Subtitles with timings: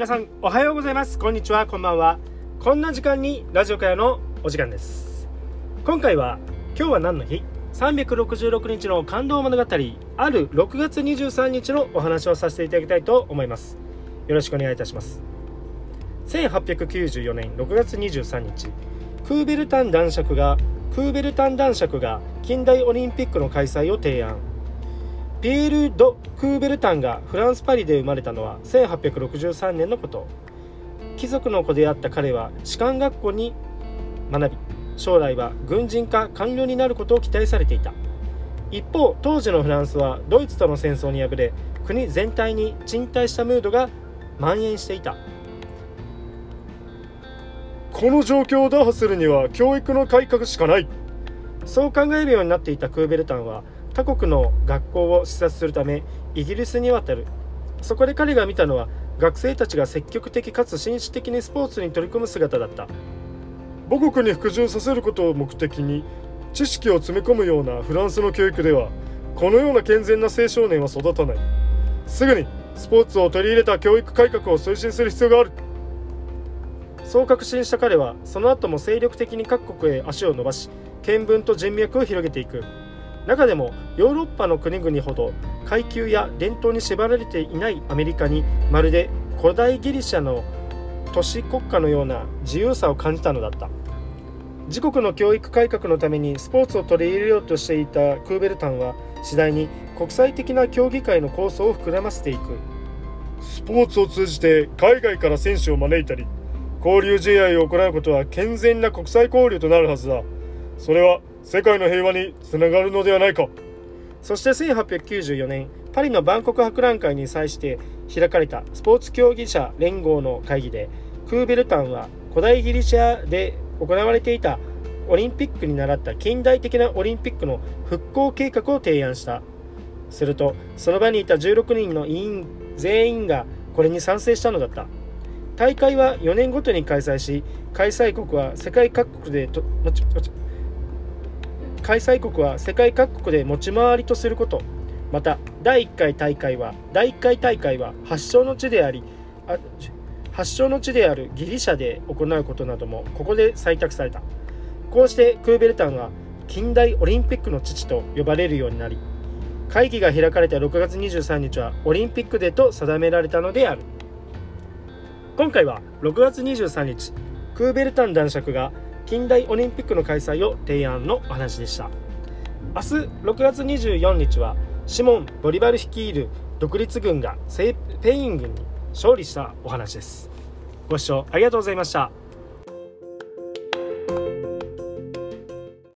[0.00, 1.18] 皆さんおはようございます。
[1.18, 1.66] こんにちは。
[1.66, 2.18] こんばんは。
[2.58, 5.28] こんな時間にラジオ会のお時間です。
[5.84, 6.38] 今回は
[6.74, 7.42] 今日は何の日
[7.74, 9.66] ？366日の感動物語あ
[10.30, 13.76] る6月23日のお話をさせていただきたいと思います。
[14.26, 15.20] よろしくお願いいたします。
[16.28, 18.70] 1894年6月23日
[19.28, 20.56] クーベルタン男爵が
[20.94, 24.38] クーベルタン男爵が近代オリンピックの開催を提案。
[25.40, 30.26] ピエール・ド・クーベルタンがフランス・パリで生まれたのは1863年のこと。
[31.16, 33.54] 貴族の子であった彼は士官学校に
[34.30, 34.56] 学び
[34.98, 37.94] 将来は軍人か官僚になることを期待されていた。
[38.70, 41.52] 一方当時のフランスはドイツとの戦争に敗れ
[41.86, 43.88] 国全体に賃貸したムードが
[44.38, 45.16] 蔓延していた。
[47.92, 50.86] この状況を打破するには教育の改革しかない。
[51.64, 53.62] そう考えるようになっていたクーベルタンは
[54.00, 56.02] 他国の学校を視察するため
[56.34, 57.26] イギリスに渡る。
[57.82, 62.86] そこで彼が見たのは学生たちが積極的かつ紳士的にスポーツに取り組む姿だった。
[63.90, 66.02] 母国に服従させることを目的に
[66.54, 68.88] 知識を詰め込むようなフランスの教育では
[69.34, 71.36] このような健全な青少年は育たない。
[72.06, 75.52] すぐにスポーツを取り入れた教育改革を推進する必要がある。
[77.04, 80.70] そう確信した彼はその後も精力的に各国へ足を伸ばし
[81.02, 82.64] 見聞と人脈を広げていく。
[83.26, 85.32] 中でもヨーロッパの国々ほど
[85.64, 90.42] 階級や伝統に縛られていないアメリカにまるで古代ギリシャの
[91.12, 93.68] 都市国家のような自由さを感じたのだった。
[94.68, 102.56] 自国の教育改革のためにスポーツを取り入れようとしていたクーベルタンは次第に国際的な競技会の構想を膨らませていく。
[103.42, 106.26] スポーツを通じて海外から選手を招いたり
[106.84, 110.22] 交流試合を行うことは健全な国際交流となるはずだ。
[110.78, 113.48] それは世界の平和につながるのではないか。
[114.22, 117.78] そして1894年パリの万国博覧会に際して
[118.14, 120.88] 開かれたスポーツ競技者連合の会議で
[121.28, 124.58] クーベルタンは古代ギリシャで行われていた
[125.08, 129.42] オリンピックに倣った近代的なオリンピックの復興計画を提案した。
[130.10, 134.86] するとその場にいた16人の委員全員がこれに賛成したのだった。
[135.56, 139.62] 大会は4年ごとに開催し開催国は世界各国でと
[141.90, 144.62] 開催国は世界各国で持ち回りとすること。
[145.10, 149.02] また第1回大会は第1回大会は発祥の地であり
[149.48, 149.58] あ
[150.30, 154.22] 発祥の地であるギリシャで行うことなどもここで採択された。
[154.92, 156.10] こうしてクーベルタンは
[156.46, 158.96] 近代オリンピックの父と呼ばれるようになり
[159.68, 163.82] 会議が開かれた6月23日はオリンピックデーと定められたのである。
[165.36, 167.12] 今回は6月23日
[167.56, 168.70] クーベルタン男爵が
[169.10, 171.90] 近代オリンピックの開催を提案のお話でした。
[172.76, 172.88] 明日
[173.24, 174.54] 6月24日は
[174.86, 176.28] シモン・ボリバル率いる
[176.60, 177.74] 独立軍がスペ
[178.12, 180.30] イン軍に勝利したお話です。
[180.88, 182.12] ご視聴ありがとうございました。